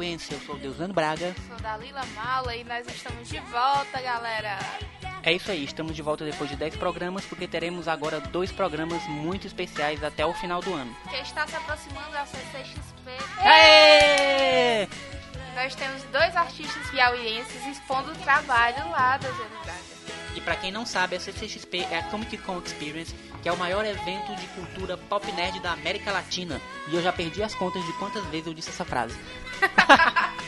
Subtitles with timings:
[0.00, 0.32] piauiense.
[0.32, 1.34] Eu sou o Deusano Braga.
[1.46, 4.58] Sou Dalila Mala e nós estamos de volta, galera.
[5.22, 9.06] É isso aí, estamos de volta depois de 10 programas, porque teremos agora dois programas
[9.06, 10.96] muito especiais até o final do ano.
[11.10, 13.10] Que está se aproximando da CCXP.
[13.40, 14.88] Aê!
[15.54, 19.69] Nós temos dois artistas piauienses expondo o trabalho lá da Braga.
[20.34, 23.56] E pra quem não sabe, a CCXP é a Comic Con Experience, que é o
[23.56, 26.60] maior evento de cultura pop nerd da América Latina.
[26.88, 29.16] E eu já perdi as contas de quantas vezes eu disse essa frase.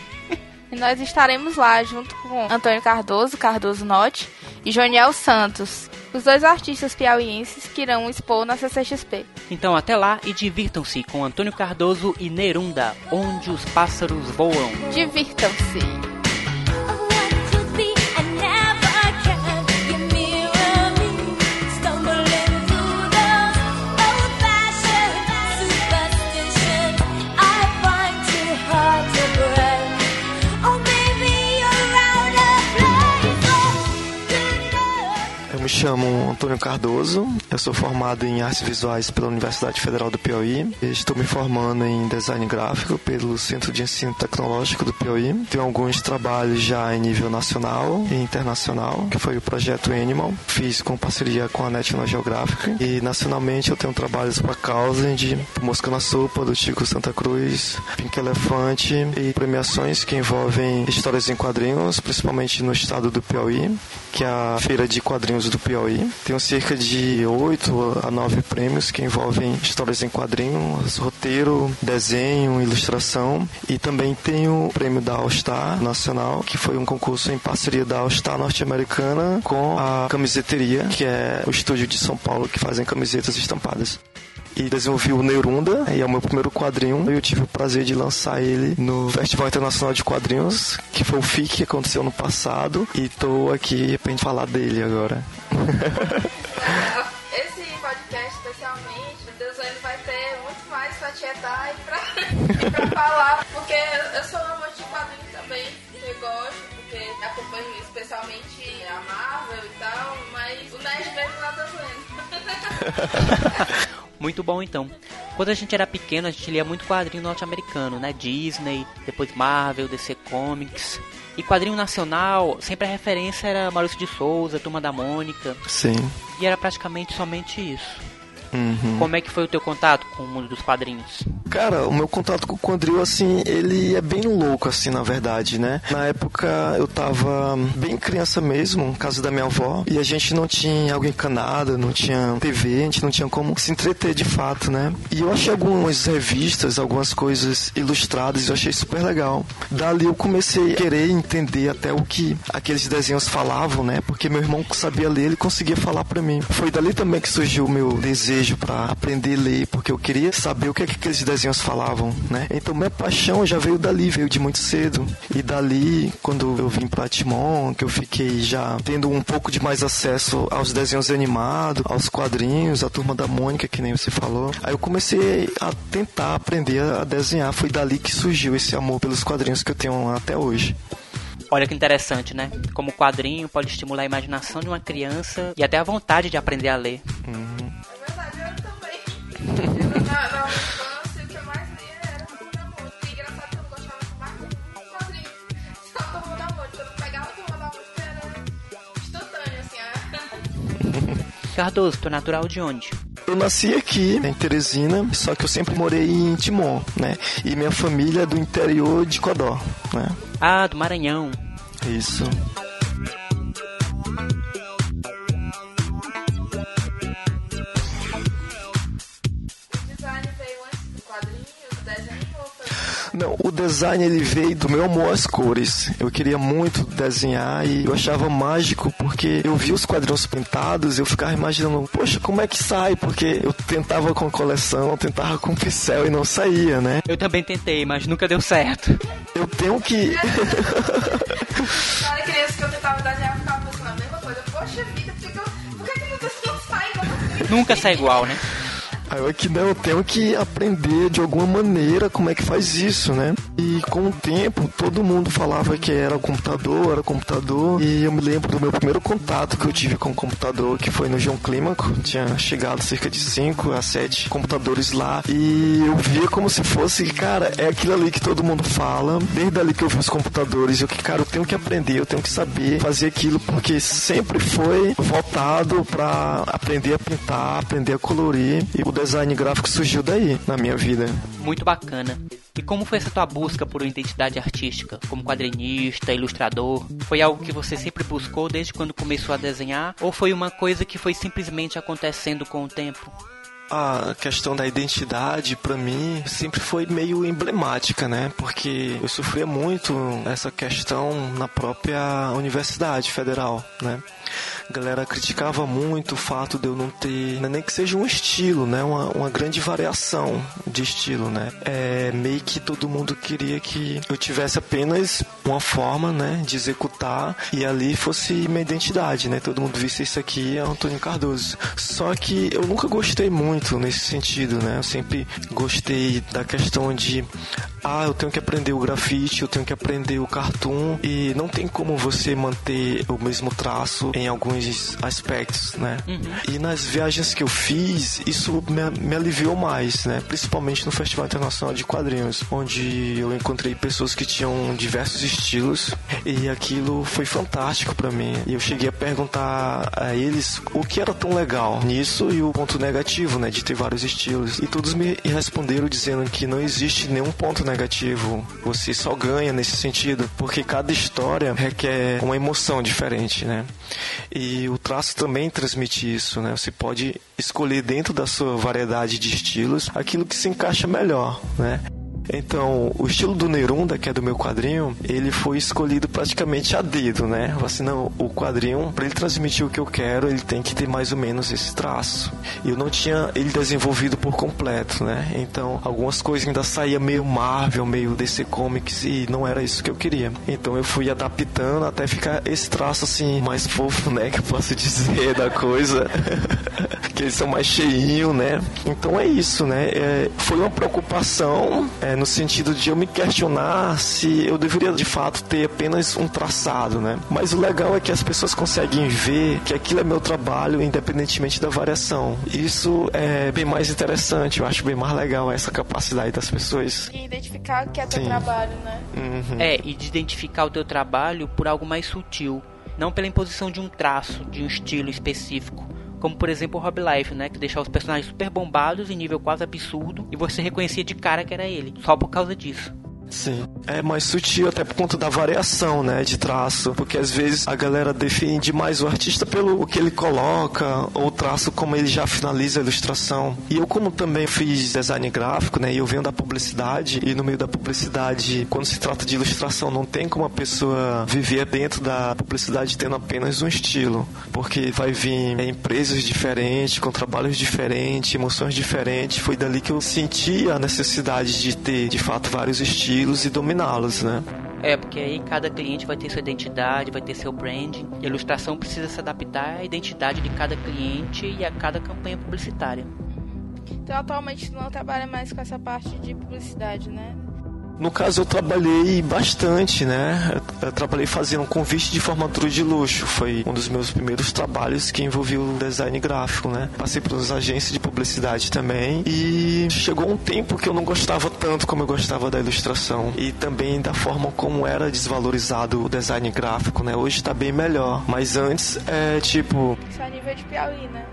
[0.73, 4.27] E nós estaremos lá junto com Antônio Cardoso, Cardoso Note
[4.65, 9.27] e Joniel Santos, os dois artistas piauienses que irão expor na CCXP.
[9.51, 14.73] Então até lá e divirtam-se com Antônio Cardoso e Nerunda, onde os pássaros voam.
[14.91, 16.12] Divirtam-se!
[35.83, 40.73] Chamo Antônio Cardoso, eu sou formado em artes visuais pela Universidade Federal do Piauí.
[40.81, 45.35] Estou me formando em design gráfico pelo Centro de Ensino Tecnológico do Piauí.
[45.51, 50.33] Tenho alguns trabalhos já em nível nacional e internacional, que foi o projeto Animal.
[50.47, 52.77] Fiz com parceria com a National Geographic.
[52.81, 54.55] E nacionalmente eu tenho trabalhos para
[55.17, 61.29] de Mosca na Sopa, do Chico Santa Cruz, Pink Elefante e premiações que envolvem histórias
[61.29, 63.77] em quadrinhos, principalmente no estado do Piauí,
[64.13, 65.72] que é a Feira de Quadrinhos do Piauí.
[66.25, 73.49] Tenho cerca de 8 a 9 prêmios que envolvem histórias em quadrinhos, roteiro, desenho, ilustração.
[73.69, 77.85] E também tenho o prêmio da All Star Nacional, que foi um concurso em parceria
[77.85, 82.59] da All Star norte-americana com a Camiseteria, que é o estúdio de São Paulo que
[82.59, 83.99] fazem camisetas estampadas
[84.57, 87.11] e desenvolvi o Neurunda, e é o meu primeiro quadrinho.
[87.11, 91.23] Eu tive o prazer de lançar ele no Festival Internacional de Quadrinhos, que foi o
[91.23, 95.23] FIC que aconteceu no passado, e tô aqui pra gente falar dele agora.
[97.33, 102.01] Esse podcast, especialmente, o Deus ele vai ter muito mais pra tietar e pra,
[102.67, 103.75] e pra falar, porque
[104.17, 110.19] eu sou amante de quadrinhos também, eu gosto, porque acompanho especialmente a Marvel e tal,
[110.33, 112.03] mas o Nerd mesmo lá tá doendo.
[114.23, 114.89] Muito bom então.
[115.37, 118.13] Quando a gente era pequeno, a gente lia muito quadrinho norte-americano, né?
[118.13, 121.01] Disney, depois Marvel, DC Comics.
[121.37, 125.57] E quadrinho nacional, sempre a referência era Maurício de Souza, Turma da Mônica.
[125.67, 125.97] Sim.
[126.41, 128.01] E era praticamente somente isso.
[128.53, 128.99] Uhum.
[129.01, 131.25] Como é que foi o teu contato com o mundo dos quadrinhos?
[131.53, 135.59] Cara, o meu contato com o quadril, assim, ele é bem louco, assim, na verdade,
[135.59, 135.83] né?
[135.91, 136.49] Na época
[136.79, 141.07] eu tava bem criança mesmo, casa da minha avó, e a gente não tinha água
[141.07, 144.95] encanada, não tinha TV, a gente não tinha como se entreter de fato, né?
[145.11, 149.45] E eu achei algumas revistas, algumas coisas ilustradas, eu achei super legal.
[149.71, 154.01] Dali eu comecei a querer entender até o que aqueles desenhos falavam, né?
[154.07, 156.41] Porque meu irmão sabia ler, ele conseguia falar para mim.
[156.41, 160.33] Foi dali também que surgiu o meu desejo para aprender a ler, porque eu queria
[160.33, 162.47] saber o que, é que aqueles desenhos falavam, né?
[162.51, 165.07] Então minha paixão já veio dali, veio de muito cedo.
[165.35, 169.63] E dali, quando eu vim pra Timon, que eu fiquei já tendo um pouco de
[169.63, 174.51] mais acesso aos desenhos animados, aos quadrinhos, a turma da Mônica, que nem você falou.
[174.63, 177.53] Aí eu comecei a tentar aprender a desenhar.
[177.53, 180.77] Foi dali que surgiu esse amor pelos quadrinhos que eu tenho até hoje.
[181.51, 182.51] Olha que interessante, né?
[182.73, 186.37] Como o quadrinho pode estimular a imaginação de uma criança e até a vontade de
[186.39, 187.03] aprender a ler.
[187.29, 187.73] Uhum.
[187.93, 189.73] É verdade, eu também.
[201.63, 202.91] Cardoso, tu é natural de onde?
[203.25, 207.17] Eu nasci aqui, em Teresina, só que eu sempre morei em Timon, né?
[207.45, 209.57] E minha família é do interior de Codó,
[209.95, 210.09] né?
[210.41, 211.31] Ah, do Maranhão.
[211.87, 212.25] Isso.
[223.67, 225.91] Design ele veio do meu amor às cores.
[225.99, 231.07] Eu queria muito desenhar e eu achava mágico porque eu via os quadrinhos pintados, eu
[231.07, 232.97] ficava imaginando, poxa, como é que sai?
[232.97, 237.01] Porque eu tentava com coleção, eu tentava com pincel e não saía, né?
[237.09, 238.99] Eu também tentei, mas nunca deu certo.
[239.35, 240.13] Eu tenho que
[242.25, 244.41] criança que eu tentava desenhar, eu ficava pensando a mesma coisa.
[244.51, 245.13] Poxa vida,
[245.77, 246.93] por que, que meu não sai?
[247.49, 248.37] Nunca sai igual, né?
[249.13, 252.77] Aí eu que não, eu tenho que aprender de alguma maneira como é que faz
[252.77, 253.35] isso, né?
[253.63, 257.81] E com o tempo, todo mundo falava que era computador, era computador.
[257.81, 260.91] E eu me lembro do meu primeiro contato que eu tive com o computador, que
[260.91, 261.93] foi no João Clímaco.
[262.03, 265.23] Tinha chegado cerca de 5 a 7 computadores lá.
[265.29, 269.21] E eu via como se fosse, cara, é aquilo ali que todo mundo fala.
[269.33, 272.07] Desde ali que eu vi os computadores, eu que, cara, eu tenho que aprender, eu
[272.07, 277.99] tenho que saber fazer aquilo, porque sempre foi voltado para aprender a pintar, aprender a
[277.99, 278.67] colorir.
[278.77, 281.07] E o design gráfico surgiu daí, na minha vida.
[281.39, 282.19] Muito bacana.
[282.57, 286.87] E como foi essa tua busca por uma identidade artística, como quadrinista, ilustrador?
[287.01, 289.97] Foi algo que você sempre buscou desde quando começou a desenhar?
[290.03, 293.11] Ou foi uma coisa que foi simplesmente acontecendo com o tempo?
[293.71, 298.31] A questão da identidade para mim sempre foi meio emblemática, né?
[298.37, 299.95] Porque eu sofria muito
[300.27, 304.03] essa questão na própria Universidade Federal, né?
[304.69, 308.07] A galera criticava muito o fato de eu não ter, né, nem que seja um
[308.07, 308.83] estilo, né?
[308.83, 311.51] Uma, uma grande variação de estilo, né?
[311.65, 317.37] É meio que todo mundo queria que eu tivesse apenas uma forma, né, de executar
[317.53, 319.41] e ali fosse minha identidade, né?
[319.41, 321.57] Todo mundo visse isso aqui é Antônio Cardoso.
[321.77, 324.79] Só que eu nunca gostei muito nesse sentido, né?
[324.79, 327.25] Eu sempre gostei da questão de
[327.85, 331.49] ah, eu tenho que aprender o grafite, eu tenho que aprender o cartoon e não
[331.49, 335.99] tem como você manter o mesmo traço em alguns aspectos, né?
[336.07, 336.55] Uhum.
[336.55, 340.23] E nas viagens que eu fiz, isso me, me, aliviou mais, né?
[340.29, 345.95] Principalmente no Festival Internacional de Quadrinhos, onde eu encontrei pessoas que tinham diversos estilos
[346.25, 348.35] e aquilo foi fantástico para mim.
[348.47, 352.53] E eu cheguei a perguntar a eles o que era tão legal nisso e o
[352.53, 353.51] ponto negativo, né?
[353.51, 354.59] De ter vários estilos.
[354.59, 359.77] E todos me responderam dizendo que não existe nenhum ponto negativo você só ganha nesse
[359.77, 363.65] sentido, porque cada história requer uma emoção diferente, né?
[364.35, 366.53] E o traço também transmite isso, né?
[366.53, 371.81] Você pode escolher dentro da sua variedade de estilos aquilo que se encaixa melhor, né?
[372.33, 376.83] Então, o estilo do Nerunda, que é do meu quadrinho, ele foi escolhido praticamente a
[376.83, 377.57] dedo, né?
[377.65, 380.89] Assim, não, o quadrinho, para ele transmitir o que eu quero, ele tem que ter
[380.89, 382.33] mais ou menos esse traço.
[382.65, 385.33] Eu não tinha ele desenvolvido por completo, né?
[385.37, 389.91] Então, algumas coisas ainda saía meio Marvel, meio DC Comics e não era isso que
[389.91, 390.33] eu queria.
[390.47, 394.75] Então, eu fui adaptando até ficar esse traço assim mais fofo, né, que eu posso
[394.75, 396.09] dizer da coisa.
[397.15, 398.61] que eles são mais cheinho, né?
[398.87, 399.91] Então é isso, né?
[399.91, 405.05] É, foi uma preocupação é, no sentido de eu me questionar se eu deveria de
[405.05, 407.19] fato ter apenas um traçado, né?
[407.31, 411.61] Mas o legal é que as pessoas conseguem ver que aquilo é meu trabalho independentemente
[411.61, 412.39] da variação.
[412.53, 417.11] Isso é bem mais interessante, eu acho bem mais legal essa capacidade das pessoas.
[417.13, 418.29] E identificar que é teu Sim.
[418.29, 419.01] trabalho, né?
[419.17, 419.61] Uhum.
[419.61, 422.63] É, e de identificar o teu trabalho por algo mais sutil,
[422.99, 425.82] não pela imposição de um traço, de um estilo específico
[426.23, 429.41] como por exemplo o Rob Life, né, que deixava os personagens super bombados em nível
[429.41, 432.95] quase absurdo e você reconhecia de cara que era ele, só por causa disso.
[433.33, 433.65] Sim.
[433.87, 437.75] É mais sutil até por conta da variação, né, de traço, porque às vezes a
[437.75, 442.27] galera defende mais o artista pelo que ele coloca ou o traço como ele já
[442.27, 443.57] finaliza a ilustração.
[443.71, 447.43] E eu como também fiz design gráfico, né, e eu venho da publicidade e no
[447.43, 452.03] meio da publicidade, quando se trata de ilustração, não tem como a pessoa viver dentro
[452.03, 458.35] da publicidade tendo apenas um estilo, porque vai vir é, empresas diferentes, com trabalhos diferentes,
[458.35, 459.39] emoções diferentes.
[459.39, 464.23] Foi dali que eu senti a necessidade de ter, de fato, vários estilos e dominá-los,
[464.23, 464.43] né?
[464.83, 468.09] É, porque aí cada cliente vai ter sua identidade, vai ter seu branding.
[468.21, 472.37] E a ilustração precisa se adaptar à identidade de cada cliente e a cada campanha
[472.37, 473.07] publicitária.
[473.91, 477.37] Então, atualmente, não trabalha mais com essa parte de publicidade, né?
[477.99, 480.61] No caso, eu trabalhei bastante, né?
[480.81, 483.27] Eu trabalhei fazendo convite de formatura de luxo.
[483.27, 486.89] Foi um dos meus primeiros trabalhos que envolvia o design gráfico, né?
[486.99, 489.23] Passei por umas agências de publicidade também.
[489.27, 493.33] E chegou um tempo que eu não gostava tanto como eu gostava da ilustração.
[493.37, 497.15] E também da forma como era desvalorizado o design gráfico, né?
[497.15, 498.25] Hoje tá bem melhor.
[498.27, 499.97] Mas antes, é tipo...
[500.11, 501.25] Isso é nível de Piauí, né?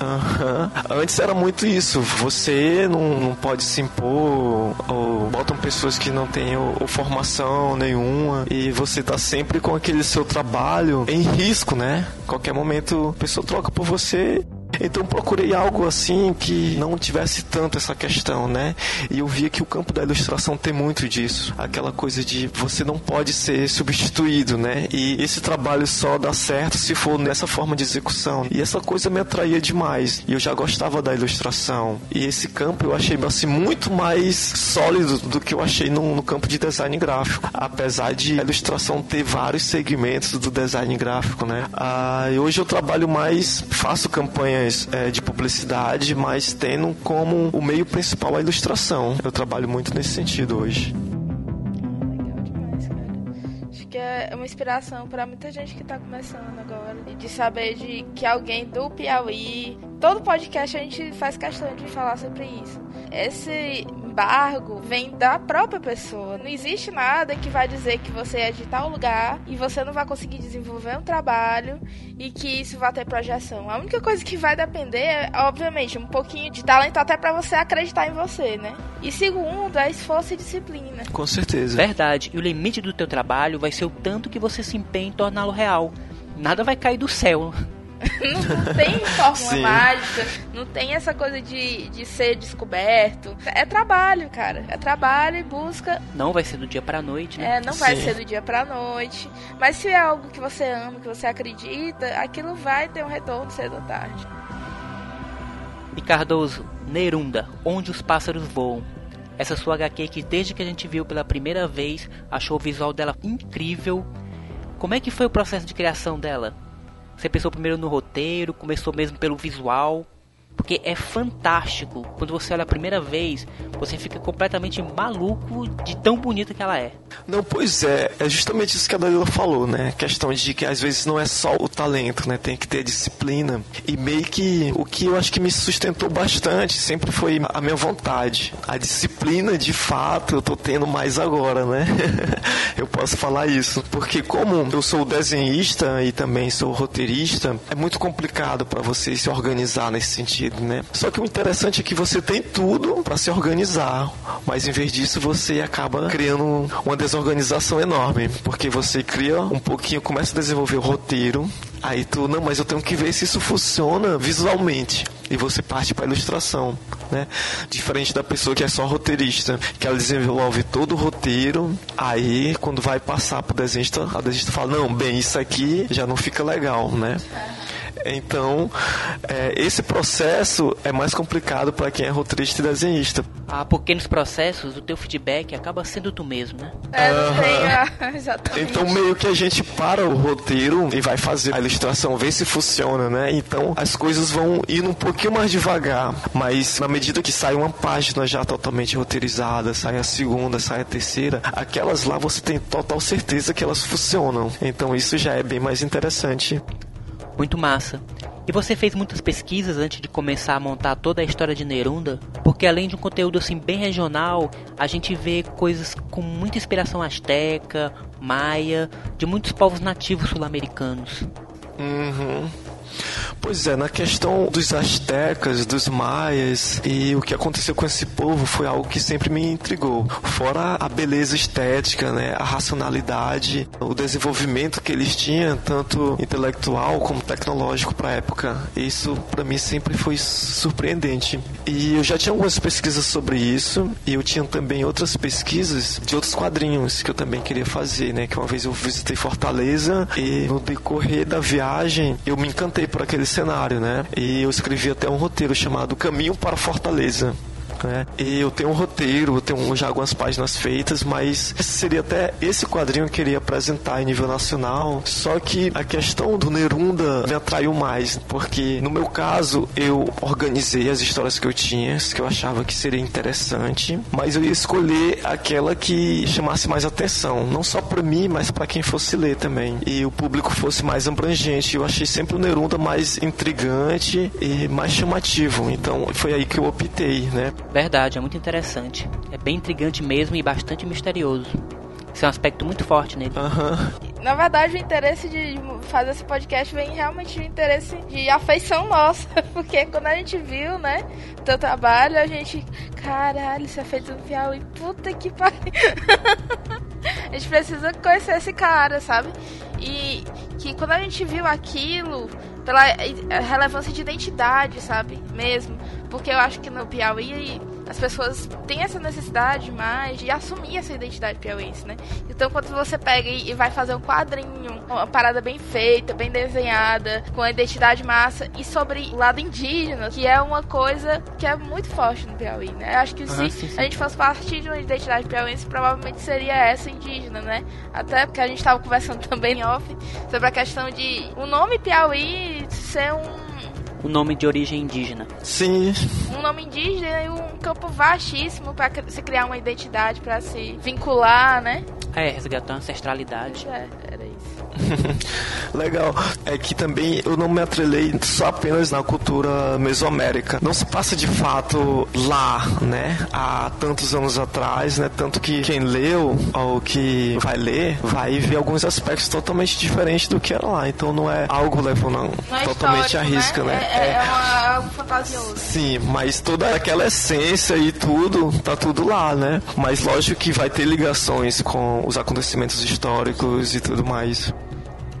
[0.00, 0.98] Uhum.
[1.00, 2.00] Antes era muito isso.
[2.00, 7.76] Você não, não pode se impor, ou botam pessoas que não têm ou, ou formação
[7.76, 12.06] nenhuma, e você tá sempre com aquele seu trabalho em risco, né?
[12.26, 14.44] Qualquer momento a pessoa troca por você
[14.82, 18.74] então procurei algo assim que não tivesse tanto essa questão, né?
[19.10, 21.54] E eu via que o campo da ilustração tem muito disso.
[21.56, 24.88] Aquela coisa de você não pode ser substituído, né?
[24.92, 28.46] E esse trabalho só dá certo se for nessa forma de execução.
[28.50, 30.24] E essa coisa me atraía demais.
[30.26, 32.00] E eu já gostava da ilustração.
[32.12, 36.22] E esse campo eu achei assim muito mais sólido do que eu achei no, no
[36.22, 37.48] campo de design gráfico.
[37.54, 41.66] Apesar de a ilustração ter vários segmentos do design gráfico, né?
[41.72, 47.62] Ah, hoje eu trabalho mais, faço campanha questões é, de publicidade, mas tendo como o
[47.62, 49.16] meio principal a ilustração.
[49.22, 50.94] Eu trabalho muito nesse sentido hoje.
[52.10, 53.06] Legal demais, cara.
[53.68, 58.04] Acho que é uma inspiração para muita gente que está começando agora de saber de
[58.14, 62.80] que alguém do Piauí Todo podcast a gente faz questão de falar sobre isso.
[63.12, 66.36] Esse embargo vem da própria pessoa.
[66.38, 69.92] Não existe nada que vai dizer que você é de tal lugar e você não
[69.92, 71.80] vai conseguir desenvolver um trabalho
[72.18, 73.70] e que isso vai ter projeção.
[73.70, 77.54] A única coisa que vai depender é, obviamente, um pouquinho de talento até para você
[77.54, 78.74] acreditar em você, né?
[79.00, 81.04] E segundo, é esforço e disciplina.
[81.12, 81.76] Com certeza.
[81.76, 82.28] Verdade.
[82.34, 85.12] E o limite do teu trabalho vai ser o tanto que você se empenha em
[85.12, 85.92] torná-lo real.
[86.36, 87.54] Nada vai cair do céu.
[88.20, 89.62] não, tem fórmula Sim.
[89.62, 93.36] mágica, não tem essa coisa de, de ser descoberto.
[93.46, 94.64] É trabalho, cara.
[94.68, 96.00] É trabalho e busca.
[96.14, 97.56] Não vai ser do dia pra noite, né?
[97.56, 99.30] É, não vai ser do dia pra noite.
[99.58, 103.50] Mas se é algo que você ama, que você acredita, aquilo vai ter um retorno
[103.50, 104.26] cedo ou tarde.
[105.96, 108.82] E Cardoso, Nerunda, Onde os Pássaros Voam.
[109.38, 112.92] Essa sua HQ que desde que a gente viu pela primeira vez, achou o visual
[112.92, 114.06] dela incrível.
[114.78, 116.54] Como é que foi o processo de criação dela?
[117.22, 120.04] Você pensou primeiro no roteiro, começou mesmo pelo visual?
[120.56, 122.02] Porque é fantástico.
[122.16, 123.46] Quando você olha a primeira vez,
[123.78, 126.92] você fica completamente maluco de tão bonita que ela é.
[127.26, 128.12] Não, pois é.
[128.18, 129.88] É justamente isso que a Dalila falou, né?
[129.88, 132.38] A questão de que às vezes não é só o talento, né?
[132.38, 133.60] Tem que ter disciplina.
[133.86, 137.76] E meio que o que eu acho que me sustentou bastante sempre foi a minha
[137.76, 138.54] vontade.
[138.66, 141.86] A disciplina, de fato, eu tô tendo mais agora, né?
[142.76, 143.82] eu posso falar isso.
[143.90, 149.28] Porque como eu sou desenhista e também sou roteirista, é muito complicado para você se
[149.28, 150.82] organizar nesse sentido né?
[150.92, 154.12] Só que o interessante é que você tem tudo para se organizar,
[154.46, 160.00] mas em vez disso você acaba criando uma desorganização enorme, porque você cria um pouquinho,
[160.00, 161.48] começa a desenvolver o roteiro,
[161.82, 165.94] aí tu, não, mas eu tenho que ver se isso funciona visualmente e você parte
[165.94, 166.78] para ilustração,
[167.10, 167.26] né?
[167.70, 172.82] Diferente da pessoa que é só roteirista, que ela desenvolve todo o roteiro, aí quando
[172.82, 176.44] vai passar para o desenhista, a desenhista fala, não, bem, isso aqui já não fica
[176.44, 177.16] legal, né?
[178.04, 178.70] Então,
[179.28, 183.24] é, esse processo é mais complicado para quem é roteirista e desenhista.
[183.48, 186.72] Ah, porque nos processos o teu feedback acaba sendo tu mesmo, né?
[186.92, 188.70] É, não tem, exatamente.
[188.70, 192.44] Então, meio que a gente para o roteiro e vai fazer a ilustração, ver se
[192.44, 193.30] funciona, né?
[193.32, 197.70] Então, as coisas vão indo um pouquinho mais devagar, mas na medida que sai uma
[197.70, 203.00] página já totalmente roteirizada, sai a segunda, sai a terceira, aquelas lá você tem total
[203.00, 204.50] certeza que elas funcionam.
[204.60, 206.60] Então, isso já é bem mais interessante.
[207.36, 208.00] Muito massa.
[208.46, 212.18] E você fez muitas pesquisas antes de começar a montar toda a história de Nerunda?
[212.42, 217.00] Porque além de um conteúdo assim bem regional, a gente vê coisas com muita inspiração
[217.00, 221.22] asteca, maia, de muitos povos nativos sul-americanos.
[221.78, 222.50] Uhum.
[223.42, 228.46] Pois é, na questão dos astecas, dos maias e o que aconteceu com esse povo
[228.46, 230.06] foi algo que sempre me intrigou.
[230.22, 237.20] Fora a beleza estética, né, a racionalidade, o desenvolvimento que eles tinham, tanto intelectual como
[237.20, 238.62] tecnológico para a época.
[238.76, 241.40] Isso para mim sempre foi surpreendente.
[241.66, 246.14] E eu já tinha algumas pesquisas sobre isso e eu tinha também outras pesquisas de
[246.14, 250.46] outros quadrinhos que eu também queria fazer, né, que uma vez eu visitei Fortaleza e
[250.46, 254.04] no decorrer da viagem eu me encantei por aquele cenário, né?
[254.16, 257.34] E eu escrevi até um roteiro chamado Caminho para Fortaleza
[257.86, 258.06] né?
[258.18, 262.66] E eu tenho um roteiro, eu tenho já algumas páginas feitas, mas seria até esse
[262.66, 265.00] quadrinho que eu queria apresentar em nível nacional.
[265.04, 270.90] Só que a questão do Nerunda me atraiu mais, porque no meu caso eu organizei
[270.90, 275.20] as histórias que eu tinha, que eu achava que seria interessante, mas eu ia escolher
[275.22, 279.78] aquela que chamasse mais atenção, não só para mim, mas para quem fosse ler também.
[279.86, 281.76] E o público fosse mais abrangente.
[281.76, 285.70] Eu achei sempre o Nerunda mais intrigante e mais chamativo.
[285.70, 287.52] Então foi aí que eu optei, né?
[287.72, 289.08] Verdade, é muito interessante.
[289.30, 291.50] É bem intrigante mesmo e bastante misterioso.
[292.14, 293.32] Isso é um aspecto muito forte nele.
[293.34, 294.12] Uhum.
[294.22, 295.54] Na verdade, o interesse de
[295.88, 299.26] fazer esse podcast vem realmente de interesse de afeição nossa.
[299.54, 301.02] Porque quando a gente viu, né,
[301.44, 302.64] teu trabalho, a gente.
[303.02, 304.60] Caralho, isso é feito no Piauí.
[304.78, 305.58] Puta que pariu.
[307.30, 309.30] a gente precisa conhecer esse cara, sabe?
[309.80, 310.22] E
[310.58, 312.28] que quando a gente viu aquilo,
[312.64, 312.82] pela
[313.40, 315.18] relevância de identidade, sabe?
[315.34, 315.76] Mesmo.
[316.10, 317.60] Porque eu acho que no Piauí
[317.92, 321.96] as pessoas têm essa necessidade mais de assumir essa identidade piauiense, né?
[322.28, 327.22] Então, quando você pega e vai fazer um quadrinho, uma parada bem feita, bem desenhada,
[327.34, 331.54] com a identidade massa, e sobre o lado indígena, que é uma coisa que é
[331.54, 332.94] muito forte no Piauí, né?
[332.94, 333.78] Eu acho que se sim, sim.
[333.78, 337.62] a gente fosse partir de uma identidade piauiense, provavelmente seria essa indígena, né?
[337.92, 339.84] Até porque a gente estava conversando também em off
[340.30, 343.41] sobre a questão de o nome Piauí ser um
[344.04, 345.26] um nome de origem indígena.
[345.42, 345.92] Sim.
[346.36, 351.62] Um nome indígena e um campo vastíssimo para se criar uma identidade, para se vincular,
[351.62, 351.84] né?
[352.14, 353.66] É, resgatar a ancestralidade.
[353.68, 354.21] É, era isso.
[355.74, 356.14] Legal.
[356.44, 360.58] É que também eu não me atrelei só apenas na cultura mesomérica.
[360.60, 363.16] Não se passa de fato lá, né?
[363.32, 365.10] Há tantos anos atrás, né?
[365.16, 370.38] Tanto que quem leu ou que vai ler vai ver alguns aspectos totalmente diferentes do
[370.40, 370.88] que era lá.
[370.88, 373.74] Então não é algo levando não, é totalmente histórico, arrisca, né?
[373.92, 375.54] É, é uma- algo fantasioso.
[375.56, 379.62] Sim, mas toda aquela essência e tudo, tá tudo lá, né?
[379.76, 384.52] Mas lógico que vai ter ligações com os acontecimentos históricos e tudo mais.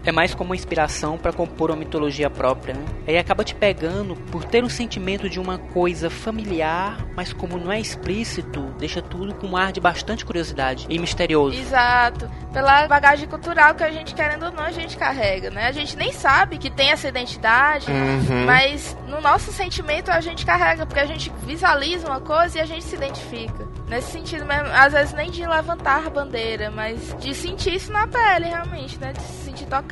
[0.04, 2.84] É mais como uma inspiração para compor uma mitologia própria, né?
[3.06, 7.70] Aí acaba te pegando por ter um sentimento de uma coisa familiar, mas como não
[7.70, 11.56] é explícito, deixa tudo com um ar de bastante curiosidade e misterioso.
[11.58, 12.28] Exato.
[12.52, 15.68] Pela bagagem cultural que a gente, querendo ou não, a gente carrega, né?
[15.68, 18.44] A gente nem sabe que tem essa identidade, Uhum.
[18.44, 22.66] mas no nosso sentimento a gente carrega, porque a gente visualiza uma coisa e a
[22.66, 23.66] gente se identifica.
[23.88, 28.06] Nesse sentido mesmo, às vezes nem de levantar a bandeira, mas de sentir isso na
[28.06, 29.12] pele, realmente, né?
[29.12, 29.91] De se sentir tocado.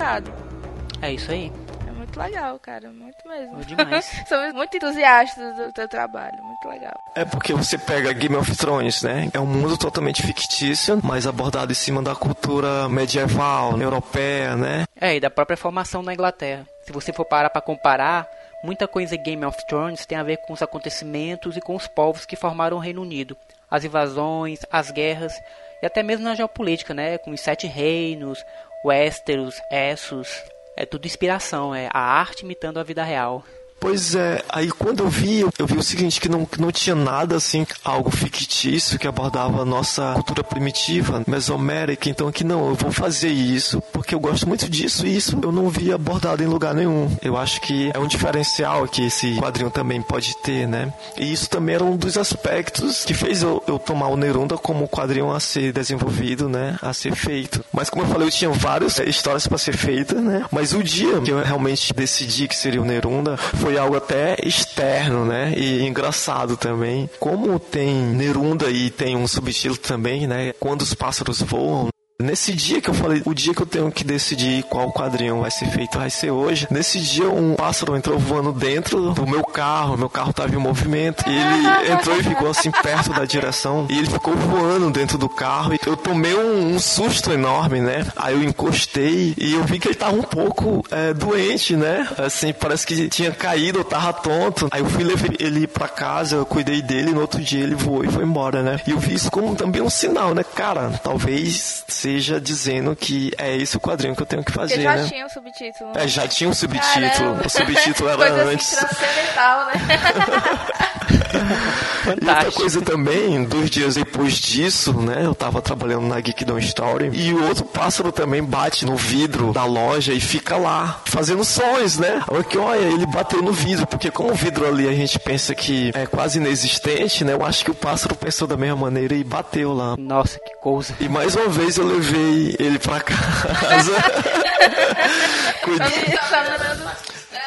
[1.03, 1.53] É isso aí.
[1.87, 3.57] É muito legal, cara, muito mesmo.
[3.57, 4.07] Bom demais.
[4.27, 6.95] Somos muito entusiastas do teu trabalho, muito legal.
[7.15, 9.29] É porque você pega Game of Thrones, né?
[9.35, 14.85] É um mundo totalmente fictício, mas abordado em cima da cultura medieval, europeia, né?
[14.99, 16.67] É, e da própria formação na Inglaterra.
[16.87, 18.27] Se você for parar para comparar,
[18.65, 21.87] muita coisa em Game of Thrones tem a ver com os acontecimentos e com os
[21.87, 23.37] povos que formaram o Reino Unido.
[23.71, 25.35] As invasões, as guerras
[25.83, 27.19] e até mesmo na geopolítica, né?
[27.19, 28.45] Com os Sete Reinos,
[28.85, 30.43] Westeros, Essos.
[30.77, 33.45] É tudo inspiração, é a arte imitando a vida real.
[33.81, 36.95] Pois é, aí quando eu vi, eu vi o seguinte, que não, que não tinha
[36.95, 42.75] nada assim, algo fictício que abordava a nossa cultura primitiva, mesomérica, então que não, eu
[42.75, 46.47] vou fazer isso, porque eu gosto muito disso e isso eu não vi abordado em
[46.47, 47.11] lugar nenhum.
[47.23, 50.93] Eu acho que é um diferencial que esse quadrinho também pode ter, né?
[51.17, 54.87] E isso também era um dos aspectos que fez eu, eu tomar o Nerunda como
[54.89, 56.77] quadrinho a ser desenvolvido, né?
[56.83, 57.65] A ser feito.
[57.73, 60.45] Mas como eu falei, eu tinha várias histórias para ser feitas, né?
[60.51, 65.25] Mas o dia que eu realmente decidi que seria o Nerunda foi algo até externo,
[65.25, 65.53] né?
[65.57, 67.09] E engraçado também.
[67.19, 70.53] Como tem Nerunda e tem um subtítulo também, né?
[70.59, 71.89] Quando os pássaros voam.
[72.21, 75.51] Nesse dia que eu falei, o dia que eu tenho que decidir qual quadrinho vai
[75.51, 76.67] ser feito vai ser hoje.
[76.71, 81.25] Nesse dia um pássaro entrou voando dentro do meu carro, meu carro tava em movimento.
[81.27, 83.87] E ele entrou e ficou assim perto da direção.
[83.89, 85.75] E ele ficou voando dentro do carro.
[85.75, 88.07] E eu tomei um, um susto enorme, né?
[88.17, 92.07] Aí eu encostei e eu vi que ele tava um pouco é, doente, né?
[92.19, 94.69] Assim, parece que tinha caído, eu tava tonto.
[94.71, 98.05] Aí eu fui levar ele pra casa, eu cuidei dele, no outro dia ele voou
[98.05, 98.81] e foi embora, né?
[98.87, 100.45] E eu vi isso como também um sinal, né?
[100.45, 104.83] Cara, talvez seja dizendo que é esse o quadrinho que eu tenho que fazer, Porque
[104.83, 105.09] já né?
[105.09, 105.93] tinha um subtítulo.
[105.95, 107.11] É, já tinha um subtítulo.
[107.11, 107.47] Caramba.
[107.47, 108.79] O subtítulo era Coisa antes.
[108.79, 109.73] Assim, transcendental, né?
[111.33, 112.53] E outra Fantástico.
[112.61, 115.23] coisa também, dois dias depois disso, né?
[115.25, 119.65] Eu tava trabalhando na Geekdom Story e o outro pássaro também bate no vidro da
[119.65, 122.23] loja e fica lá, fazendo sons, né?
[122.29, 125.55] Olha que olha, ele bateu no vidro, porque como o vidro ali a gente pensa
[125.55, 127.33] que é quase inexistente, né?
[127.35, 129.97] Eu acho que o pássaro pensou da mesma maneira e bateu lá.
[129.99, 130.95] Nossa, que coisa.
[131.01, 133.93] E mais uma vez eu levei ele pra casa.
[135.63, 136.19] Cuidei-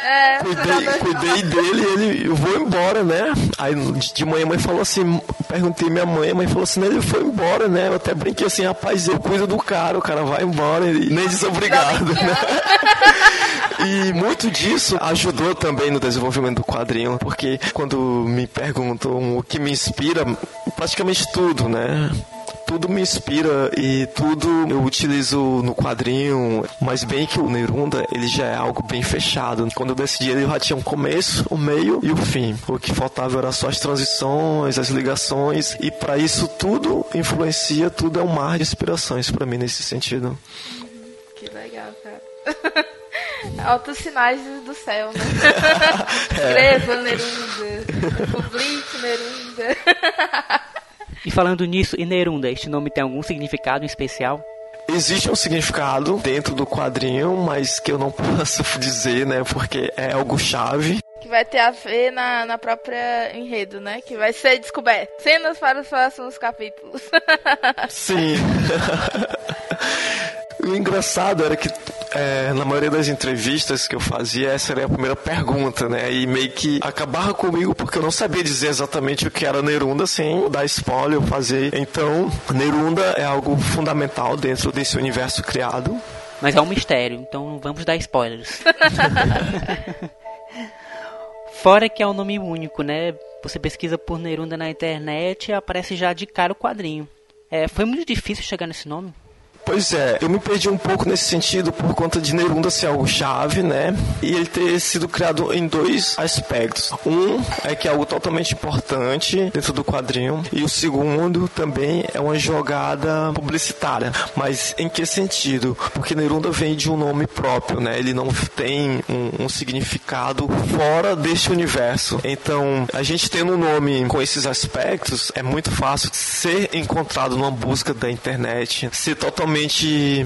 [0.03, 3.31] É, Cuidei, cuidei dele e ele, eu vou embora, né?
[3.57, 7.01] Aí de manhã a mãe falou assim, perguntei minha mãe, a mãe falou assim, ele
[7.01, 7.87] foi embora, né?
[7.87, 11.27] Eu até brinquei assim, rapaz, eu cuido do cara, o cara vai embora e nem
[11.27, 12.37] disse obrigado, né?
[13.85, 19.59] E muito disso ajudou também no desenvolvimento do quadrinho, porque quando me perguntam o que
[19.59, 20.25] me inspira,
[20.75, 22.09] praticamente tudo, né?
[22.65, 28.27] Tudo me inspira e tudo eu utilizo no quadrinho, mas bem que o Nerunda ele
[28.27, 29.67] já é algo bem fechado.
[29.75, 32.57] Quando eu decidi ele já tinha um começo, um meio e o fim.
[32.67, 38.19] O que faltava era só as transições, as ligações e para isso tudo influencia, tudo
[38.19, 40.37] é um mar de inspirações para mim nesse sentido.
[41.35, 42.85] Que legal, cara.
[43.65, 45.19] Altos sinais do céu, né?
[46.31, 48.31] Escreva, Nerunda.
[48.31, 49.77] Publique, Nerunda.
[51.25, 54.43] E falando nisso, e Nerunda, este nome tem algum significado em especial?
[54.87, 59.43] Existe um significado dentro do quadrinho, mas que eu não posso dizer, né?
[59.43, 60.99] Porque é algo chave.
[61.21, 64.01] Que vai ter a ver na, na própria enredo, né?
[64.01, 65.09] Que vai ser descoberto.
[65.21, 67.01] Cenas para os próximos capítulos.
[67.87, 68.35] Sim.
[70.61, 71.69] o engraçado era que
[72.13, 76.11] é, na maioria das entrevistas que eu fazia, essa era a primeira pergunta, né?
[76.11, 80.05] E meio que acabava comigo porque eu não sabia dizer exatamente o que era Nerunda
[80.05, 81.73] sem dar spoiler ou fazer.
[81.73, 85.99] Então, Nerunda é algo fundamental dentro desse universo criado.
[86.41, 88.61] Mas é um mistério, então não vamos dar spoilers.
[91.61, 93.15] Fora que é um nome único, né?
[93.41, 97.07] Você pesquisa por Nerunda na internet e aparece já de cara o quadrinho.
[97.49, 99.13] É, foi muito difícil chegar nesse nome?
[99.65, 103.07] Pois é, eu me perdi um pouco nesse sentido por conta de Nerunda ser algo
[103.07, 103.95] chave, né?
[104.21, 106.91] E ele ter sido criado em dois aspectos.
[107.05, 112.19] Um é que é algo totalmente importante dentro do quadrinho, e o segundo também é
[112.19, 114.11] uma jogada publicitária.
[114.35, 115.77] Mas em que sentido?
[115.93, 117.97] Porque Nerunda vem de um nome próprio, né?
[117.97, 122.19] Ele não tem um, um significado fora deste universo.
[122.23, 127.51] Então, a gente tendo um nome com esses aspectos, é muito fácil ser encontrado numa
[127.51, 129.52] busca da internet, ser totalmente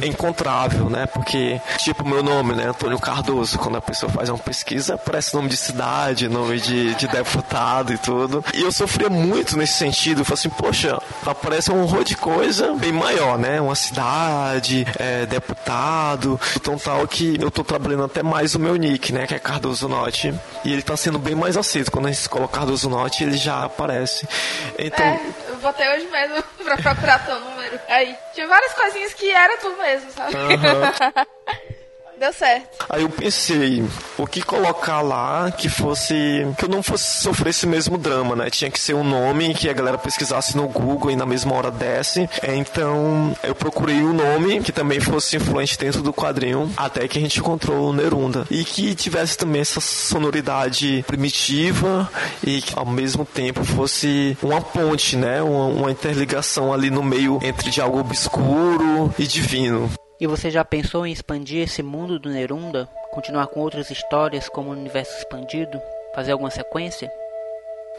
[0.03, 1.05] encontrável, né?
[1.05, 2.69] Porque, tipo, meu nome, né?
[2.69, 7.07] Antônio Cardoso, quando a pessoa faz uma pesquisa, aparece nome de cidade, nome de, de
[7.07, 8.43] deputado e tudo.
[8.53, 10.21] E eu sofria muito nesse sentido.
[10.21, 13.59] Eu falei assim, poxa, aparece um horror de coisa bem maior, né?
[13.59, 19.13] Uma cidade, é, deputado, então tal que eu tô trabalhando até mais o meu nick,
[19.13, 19.27] né?
[19.27, 20.33] Que é Cardoso Note.
[20.63, 21.91] E ele tá sendo bem mais aceito.
[21.91, 24.27] Quando a gente coloca Cardoso Note, ele já aparece.
[24.77, 25.05] Então.
[25.05, 27.79] É, eu botei hoje mesmo pra procurar teu número.
[27.87, 30.35] Aí, tinha várias coisinhas que era tu mesmo, sabe?
[30.35, 31.67] Uhum.
[32.19, 32.85] Deu certo.
[32.89, 33.83] Aí eu pensei,
[34.17, 36.15] o que colocar lá que fosse.
[36.57, 38.49] que eu não fosse sofrer esse mesmo drama, né?
[38.49, 41.69] Tinha que ser um nome que a galera pesquisasse no Google e na mesma hora
[41.69, 42.27] desce.
[42.43, 47.21] Então eu procurei um nome que também fosse influente dentro do quadrinho, até que a
[47.21, 48.47] gente encontrou o Nerunda.
[48.49, 52.09] E que tivesse também essa sonoridade primitiva
[52.43, 55.41] e que ao mesmo tempo fosse uma ponte, né?
[55.43, 59.91] Uma, uma interligação ali no meio entre de algo obscuro e divino.
[60.19, 62.89] E você já pensou em expandir esse mundo do Nerunda?
[63.11, 65.79] Continuar com outras histórias como o universo expandido?
[66.15, 67.11] Fazer alguma sequência?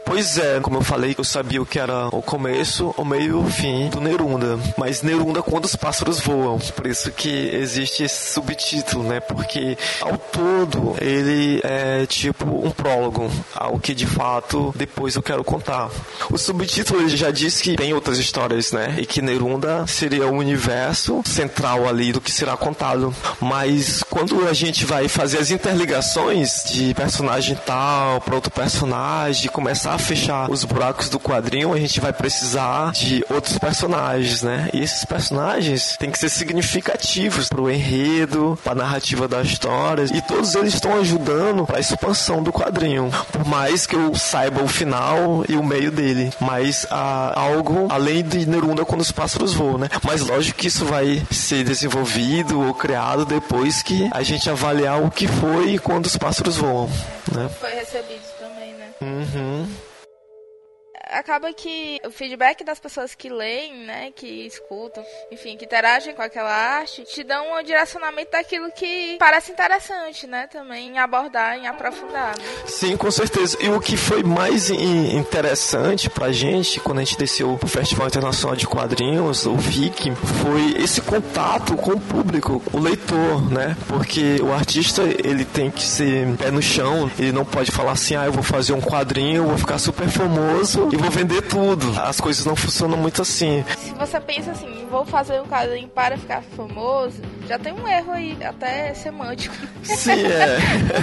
[0.09, 3.31] Pois é, como eu falei, eu sabia o que era o começo, o meio e
[3.31, 4.57] o fim do Nerunda.
[4.75, 6.57] Mas Nerunda quando os pássaros voam.
[6.57, 9.19] Por isso que existe esse subtítulo, né?
[9.19, 15.43] Porque ao todo ele é tipo um prólogo ao que de fato depois eu quero
[15.43, 15.91] contar.
[16.31, 18.95] O subtítulo já diz que tem outras histórias, né?
[18.97, 23.13] E que Nerunda seria o universo central ali do que será contado.
[23.39, 29.93] Mas quando a gente vai fazer as interligações de personagem tal para outro personagem, começar
[29.93, 34.69] a fechar os buracos do quadrinho, a gente vai precisar de outros personagens, né?
[34.73, 40.55] E esses personagens têm que ser significativos pro enredo, pra narrativa da história, e todos
[40.55, 43.11] eles estão ajudando para a expansão do quadrinho.
[43.31, 48.23] Por mais que eu saiba o final e o meio dele, mas há algo além
[48.23, 49.89] de Nerunda quando os pássaros voam, né?
[50.03, 55.11] Mas lógico que isso vai ser desenvolvido ou criado depois que a gente avaliar o
[55.11, 56.89] que foi quando os pássaros voam,
[57.31, 57.49] né?
[57.59, 58.87] Foi recebido também, né?
[59.01, 59.88] Uhum
[61.09, 66.21] acaba que o feedback das pessoas que leem, né, que escutam, enfim, que interagem com
[66.21, 71.67] aquela arte, te dão um direcionamento daquilo que parece interessante, né, também em abordar, em
[71.67, 72.37] aprofundar.
[72.37, 72.45] Né?
[72.65, 73.57] Sim, com certeza.
[73.59, 78.55] E o que foi mais interessante pra gente quando a gente desceu pro Festival Internacional
[78.55, 83.75] de Quadrinhos, o FIC, foi esse contato com o público, o leitor, né?
[83.87, 88.15] Porque o artista, ele tem que ser pé no chão, ele não pode falar assim,
[88.15, 91.99] ah, eu vou fazer um quadrinho, eu vou ficar super famoso e vou vender tudo.
[91.99, 93.63] As coisas não funcionam muito assim.
[93.77, 98.11] Se você pensa assim, vou fazer um quadrinho para ficar famoso, já tem um erro
[98.11, 99.55] aí, até semântico.
[99.83, 100.57] Sim, é.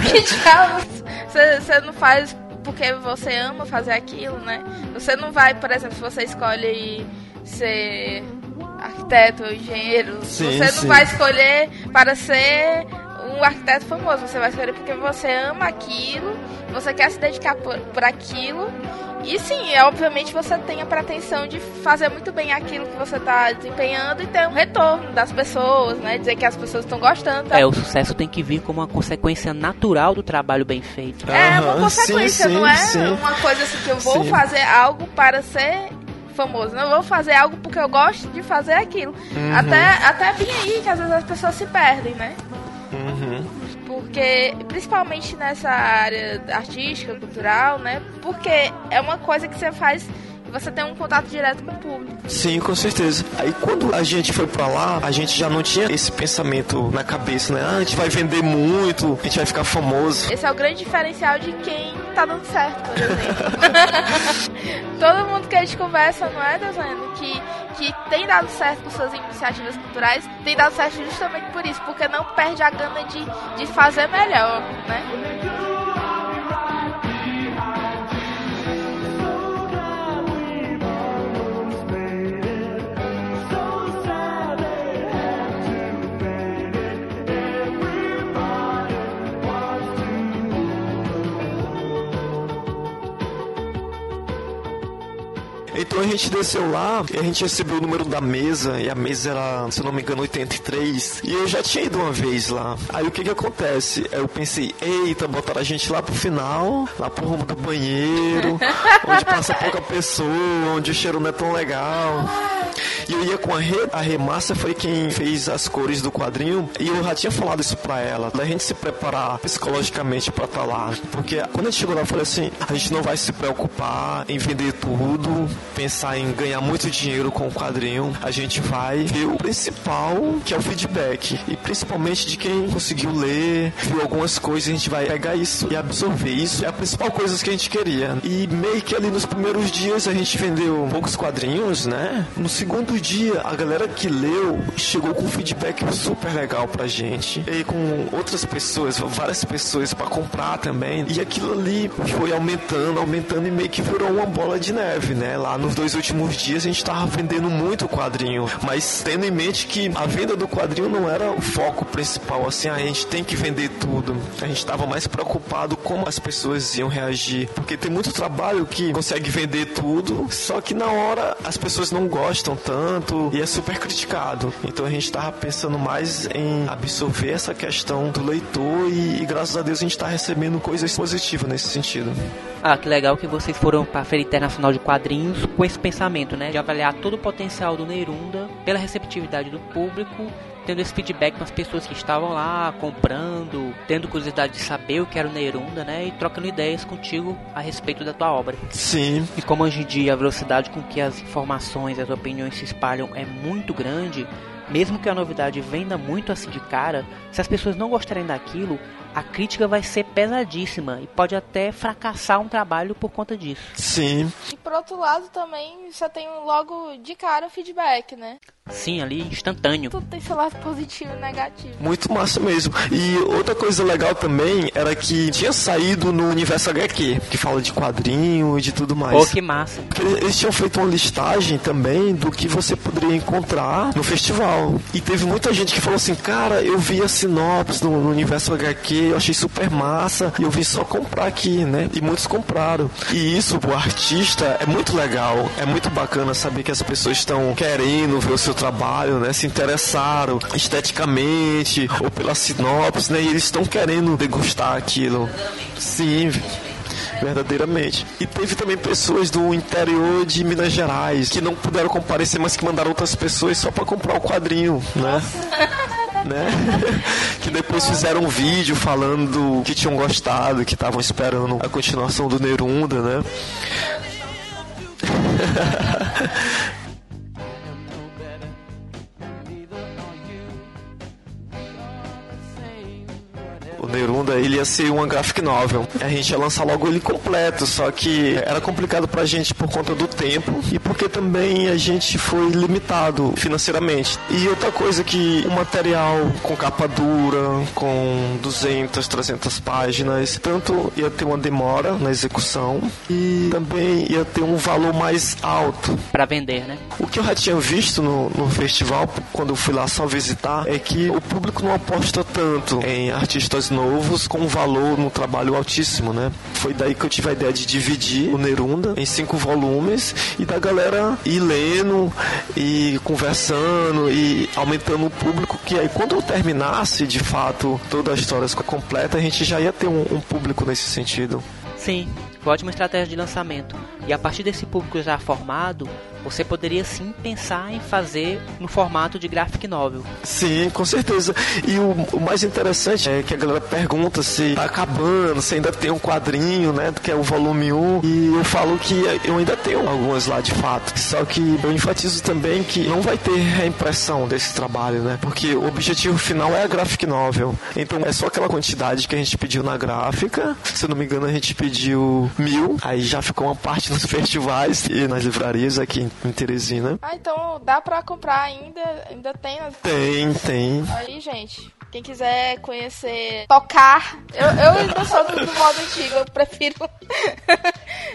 [0.09, 1.03] que diabos?
[1.29, 4.61] Você não faz porque você ama fazer aquilo, né?
[4.93, 7.05] Você não vai, por exemplo, se você escolhe
[7.45, 8.23] ser
[8.77, 10.87] arquiteto ou engenheiro, sim, você não sim.
[10.87, 12.85] vai escolher para ser
[13.33, 16.35] um arquiteto famoso, você vai escolher porque você ama aquilo,
[16.73, 18.67] você quer se dedicar por, por aquilo
[19.23, 23.17] e sim, é, obviamente você tem a pretensão de fazer muito bem aquilo que você
[23.17, 26.17] está desempenhando e ter um retorno das pessoas, né?
[26.17, 27.49] Dizer que as pessoas estão gostando.
[27.49, 27.59] Tá?
[27.59, 31.29] É, o sucesso tem que vir como uma consequência natural do trabalho bem feito.
[31.29, 33.05] É, uma consequência, sim, sim, não é sim.
[33.05, 35.89] uma coisa assim que eu vou fazer algo para ser
[36.35, 36.75] famoso.
[36.75, 39.13] Não vou fazer algo porque eu gosto de fazer aquilo.
[39.35, 39.55] Uhum.
[39.55, 42.35] Até, até bem aí que às vezes as pessoas se perdem, né?
[42.93, 43.36] Uhum
[44.07, 48.01] porque principalmente nessa área artística, cultural, né?
[48.21, 50.07] Porque é uma coisa que você faz
[50.51, 52.17] você tem um contato direto com o público.
[52.27, 53.23] Sim, com certeza.
[53.37, 57.03] Aí quando a gente foi para lá, a gente já não tinha esse pensamento na
[57.03, 57.61] cabeça, né?
[57.63, 60.31] Ah, a gente vai vender muito, a gente vai ficar famoso.
[60.31, 64.97] Esse é o grande diferencial de quem tá dando certo, por exemplo.
[64.99, 67.13] Todo mundo que a gente conversa, não é, Dezano?
[67.13, 67.39] Que
[67.77, 72.07] que tem dado certo com suas iniciativas culturais, tem dado certo justamente por isso, porque
[72.07, 73.23] não perde a gana de,
[73.55, 75.76] de fazer melhor, né?
[96.07, 99.31] A gente desceu lá e a gente recebeu o número da mesa, e a mesa
[99.31, 101.21] era, se não me engano, 83.
[101.23, 102.77] E eu já tinha ido uma vez lá.
[102.93, 104.07] Aí o que que acontece?
[104.11, 108.59] Eu pensei, eita, botaram a gente lá pro final, lá pro rumo do banheiro,
[109.07, 110.29] onde passa pouca pessoa,
[110.75, 112.25] onde o cheiro não é tão legal.
[113.07, 116.11] E eu ia com a Rê, a Rê Márcia foi quem fez as cores do
[116.11, 120.45] quadrinho, e eu já tinha falado isso pra ela, da gente se preparar psicologicamente pra
[120.45, 120.93] estar tá lá.
[121.11, 124.25] Porque quando a gente chegou lá, eu falei assim: a gente não vai se preocupar
[124.27, 129.25] em vender tudo, pensar em ganhar muito dinheiro com o quadrinho, a gente vai ver
[129.25, 134.69] o principal, que é o feedback, e principalmente de quem conseguiu ler, viu algumas coisas,
[134.69, 136.65] a gente vai pegar isso e absorver isso.
[136.65, 138.17] É a principal coisa que a gente queria.
[138.23, 142.25] E meio que ali nos primeiros dias a gente vendeu poucos quadrinhos, né?
[142.35, 147.41] No segundo dia, a galera que leu chegou com um feedback super legal pra gente.
[147.47, 151.05] E com outras pessoas, várias pessoas para comprar também.
[151.07, 155.37] E aquilo ali foi aumentando, aumentando e meio que virou uma bola de neve, né?
[155.37, 159.65] Lá nos dois últimos dias a gente tava vendendo muito quadrinho, mas tendo em mente
[159.65, 163.37] que a venda do quadrinho não era o foco principal, assim, a gente tem que
[163.37, 164.17] vender tudo.
[164.41, 168.91] A gente tava mais preocupado como as pessoas iam reagir, porque tem muito trabalho que
[168.91, 173.79] consegue vender tudo, só que na hora as pessoas não gostam tanto e é super
[173.79, 174.53] criticado.
[174.63, 179.55] Então a gente tava pensando mais em absorver essa questão do leitor e, e graças
[179.57, 182.11] a Deus a gente tá recebendo coisas positivas nesse sentido.
[182.61, 186.35] Ah, que legal que vocês foram para a Feira Internacional de Quadrinhos com esse pensamento,
[186.35, 186.49] né?
[186.49, 190.27] De avaliar todo o potencial do Neirunda pela receptividade do público,
[190.67, 195.05] tendo esse feedback com as pessoas que estavam lá, comprando, tendo curiosidade de saber o
[195.05, 196.05] que era o Neirunda, né?
[196.05, 198.57] E trocando ideias contigo a respeito da tua obra.
[198.69, 199.25] Sim.
[199.37, 203.15] E como hoje em dia a velocidade com que as informações, as opiniões se espalham
[203.15, 204.27] é muito grande,
[204.69, 208.77] mesmo que a novidade venda muito assim de cara, se as pessoas não gostarem daquilo,
[209.15, 213.71] a crítica vai ser pesadíssima e pode até fracassar um trabalho por conta disso.
[213.73, 214.31] Sim.
[214.51, 218.37] E por outro lado também você tem logo de cara o feedback, né?
[218.69, 219.89] Sim, ali instantâneo.
[219.89, 221.73] Tudo tem seu lado positivo e negativo.
[221.79, 222.73] Muito massa mesmo.
[222.91, 227.71] E outra coisa legal também era que tinha saído no universo HQ, que fala de
[227.73, 229.17] quadrinho e de tudo mais.
[229.17, 229.81] Pô, que massa.
[229.81, 234.79] Porque eles tinham feito uma listagem também do que você poderia encontrar no festival.
[234.93, 238.53] E teve muita gente que falou assim, cara, eu vi a sinopse no, no universo
[238.53, 241.89] HQ, eu achei super massa e eu vim só comprar aqui, né?
[241.93, 242.89] E muitos compraram.
[243.11, 245.49] E isso, o artista, é muito legal.
[245.57, 249.31] É muito bacana saber que as pessoas estão querendo ver o seu trabalho, né?
[249.31, 253.21] Se interessaram esteticamente ou pela sinopse, né?
[253.21, 255.29] E eles estão querendo degustar aquilo.
[255.77, 256.31] Sim,
[257.21, 258.05] verdadeiramente.
[258.19, 262.65] E teve também pessoas do interior de Minas Gerais que não puderam comparecer, mas que
[262.65, 265.21] mandaram outras pessoas só para comprar o quadrinho, né?
[266.25, 266.47] né?
[267.41, 272.39] que depois fizeram um vídeo falando que tinham gostado, que estavam esperando a continuação do
[272.39, 273.23] Nerunda, né?
[284.35, 285.87] ele ia ser uma graphic novel.
[286.01, 289.93] A gente ia lançar logo ele completo, só que era complicado pra gente por conta
[289.93, 294.17] do tempo e porque também a gente foi limitado financeiramente.
[294.29, 301.09] E outra coisa que o material com capa dura, com 200, 300 páginas, tanto ia
[301.09, 306.65] ter uma demora na execução e também ia ter um valor mais alto para vender,
[306.65, 306.77] né?
[306.99, 310.67] O que eu já tinha visto no, no festival quando eu fui lá só visitar
[310.67, 316.13] é que o público não aposta tanto em artistas novos com valor no trabalho altíssimo,
[316.13, 316.31] né?
[316.53, 320.45] Foi daí que eu tive a ideia de dividir o Nerunda em cinco volumes e
[320.45, 322.11] da galera ir lendo
[322.55, 328.13] e conversando e aumentando o público, que aí quando eu terminasse de fato toda a
[328.13, 331.43] história completa, a gente já ia ter um, um público nesse sentido.
[331.75, 332.07] Sim,
[332.45, 333.75] ótima estratégia de lançamento.
[334.07, 335.87] E a partir desse público já formado,
[336.29, 340.03] você poderia sim pensar em fazer no formato de graphic novel.
[340.23, 341.33] Sim, com certeza.
[341.65, 345.71] E o, o mais interessante é que a galera pergunta se tá acabando, se ainda
[345.71, 348.01] tem um quadrinho, né, que é o volume 1.
[348.03, 350.97] E eu falo que eu ainda tenho algumas lá de fato.
[350.99, 355.17] Só que eu enfatizo também que não vai ter reimpressão desse trabalho, né?
[355.21, 357.55] Porque o objetivo final é a graphic novel.
[357.75, 360.55] Então é só aquela quantidade que a gente pediu na gráfica.
[360.63, 362.77] Se eu não me engano, a gente pediu mil.
[362.81, 366.97] Aí já ficou uma parte nos festivais e nas livrarias aqui em Teresina.
[367.01, 368.81] Ah, então dá pra comprar ainda?
[369.09, 369.59] Ainda tem?
[369.59, 369.75] Nas...
[369.77, 370.83] Tem, tem.
[370.95, 376.25] Aí, gente, quem quiser conhecer, tocar, eu, eu ainda sou do, do modo antigo, eu
[376.25, 376.75] prefiro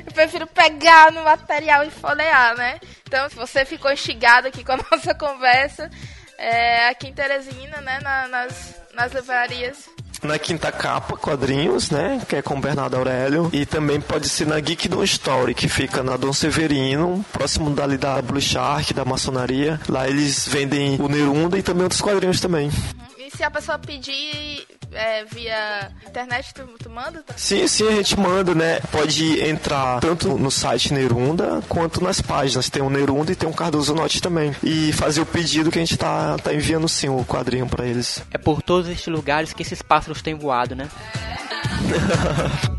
[0.07, 2.79] eu prefiro pegar no material e folhear, né?
[3.07, 5.91] Então, se você ficou instigado aqui com a nossa conversa,
[6.39, 9.89] é, aqui em Teresina, né, na, nas, nas livrarias,
[10.23, 12.23] na Quinta Capa Quadrinhos, né?
[12.29, 13.51] Que é com Bernardo Aurélio.
[13.53, 17.97] E também pode ser na Geek Don Story, que fica na Dom Severino, próximo dali
[17.97, 19.81] da Blue Shark, da maçonaria.
[19.89, 22.71] Lá eles vendem o Nerunda e também outros quadrinhos também.
[23.37, 27.25] Se a pessoa pedir é, via internet, tu, tu manda?
[27.37, 28.81] Sim, sim, a gente manda, né?
[28.91, 32.69] Pode entrar tanto no site Nerunda quanto nas páginas.
[32.69, 34.55] Tem o Nerunda e tem o Cardoso Note também.
[34.63, 38.23] E fazer o pedido que a gente tá, tá enviando sim o quadrinho para eles.
[38.31, 40.89] É por todos estes lugares que esses pássaros têm voado, né?
[42.69, 42.69] E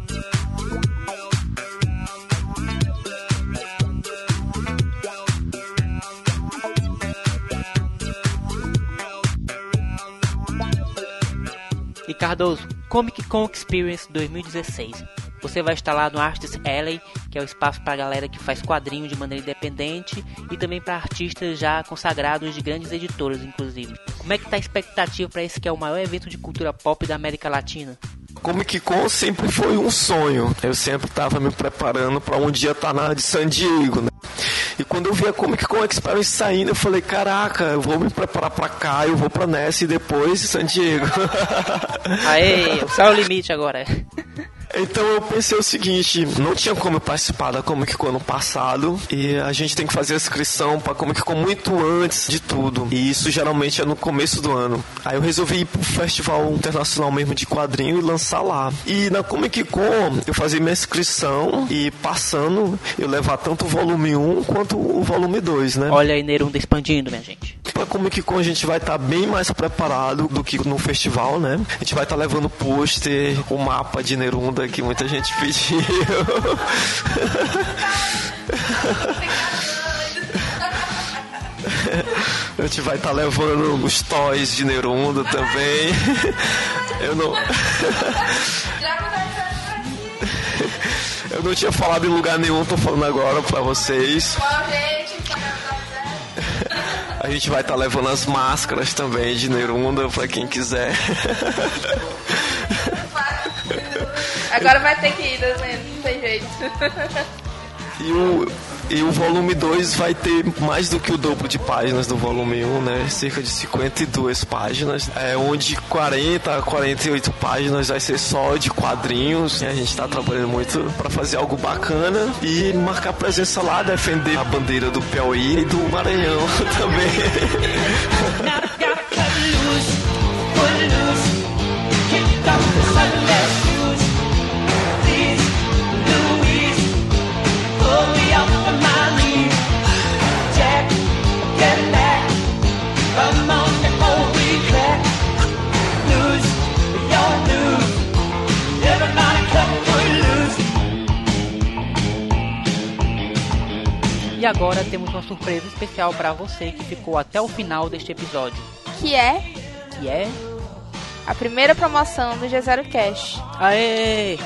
[12.24, 15.04] Cardoso, Comic Con Experience 2016.
[15.42, 18.40] Você vai estar lá no Artists Alley, que é o espaço para a galera que
[18.40, 23.94] faz quadrinho de maneira independente e também para artistas já consagrados de grandes editoras, inclusive.
[24.18, 26.72] Como é que tá a expectativa para esse que é o maior evento de cultura
[26.72, 28.00] pop da América Latina?
[28.42, 30.56] Comic Con sempre foi um sonho.
[30.64, 34.13] Eu sempre estava me preparando para um dia estar tá na de San Diego, né?
[34.80, 38.10] E quando eu vi a Comic Con Experience saindo, eu falei, caraca, eu vou me
[38.10, 41.06] preparar para cá, eu vou para Nessa e depois San Diego.
[42.28, 43.86] Aê, o céu é o limite agora.
[44.76, 49.00] Então eu pensei o seguinte, não tinha como eu participar da Comic Con ano passado
[49.12, 52.88] e a gente tem que fazer a inscrição para Comic Con muito antes de tudo.
[52.92, 54.84] E isso geralmente é no começo do ano.
[55.06, 58.74] Aí eu resolvi ir pro Festival Internacional mesmo de quadrinho e lançar lá.
[58.86, 64.16] E na Comic Con eu fazia minha inscrição e passando eu levar tanto o volume
[64.16, 65.90] 1 quanto o volume 2, né?
[65.92, 67.60] Olha aí Nerunda expandindo, minha gente.
[67.74, 71.40] Pra Comic Con a gente vai estar tá bem mais preparado do que no festival,
[71.40, 71.60] né?
[71.76, 75.80] A gente vai estar tá levando pôster, o mapa de Nerunda que muita gente pediu.
[82.58, 85.92] A gente vai estar tá levando os toys de Nerunda também.
[87.02, 87.34] Eu não.
[91.32, 94.38] Eu não tinha falado em lugar nenhum, tô falando agora pra vocês.
[97.20, 100.94] A gente vai estar tá levando as máscaras também de Nerunda pra quem quiser.
[104.54, 106.46] Agora vai ter que ir, não tem jeito.
[108.00, 108.48] E o,
[108.90, 112.66] e o volume 2 vai ter mais do que o dobro de páginas do volume
[112.66, 113.08] 1, um, né?
[113.10, 115.10] Cerca de 52 páginas.
[115.16, 119.62] É, onde 40 a 48 páginas vai ser só de quadrinhos.
[119.62, 124.38] E a gente está trabalhando muito para fazer algo bacana e marcar presença lá, defender
[124.38, 126.42] a bandeira do Piauí e do Maranhão
[126.78, 128.63] também.
[154.44, 158.62] E agora temos uma surpresa especial para você que ficou até o final deste episódio.
[159.00, 159.40] Que é?
[159.98, 160.28] Que é?
[161.26, 163.42] A primeira promoção do G0 Cash.
[163.58, 164.38] Aê!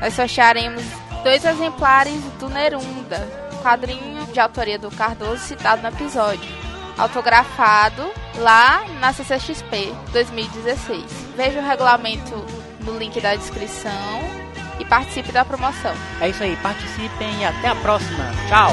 [0.00, 0.82] Nós sortearemos
[1.22, 3.18] dois exemplares do Nerunda,
[3.60, 6.50] quadrinho de autoria do Cardoso citado no episódio,
[6.96, 11.04] autografado lá na CCXP 2016.
[11.36, 12.34] Veja o regulamento
[12.80, 13.92] no link da descrição
[14.78, 15.94] e participe da promoção.
[16.20, 18.24] É isso aí, participem e até a próxima.
[18.48, 18.72] Tchau!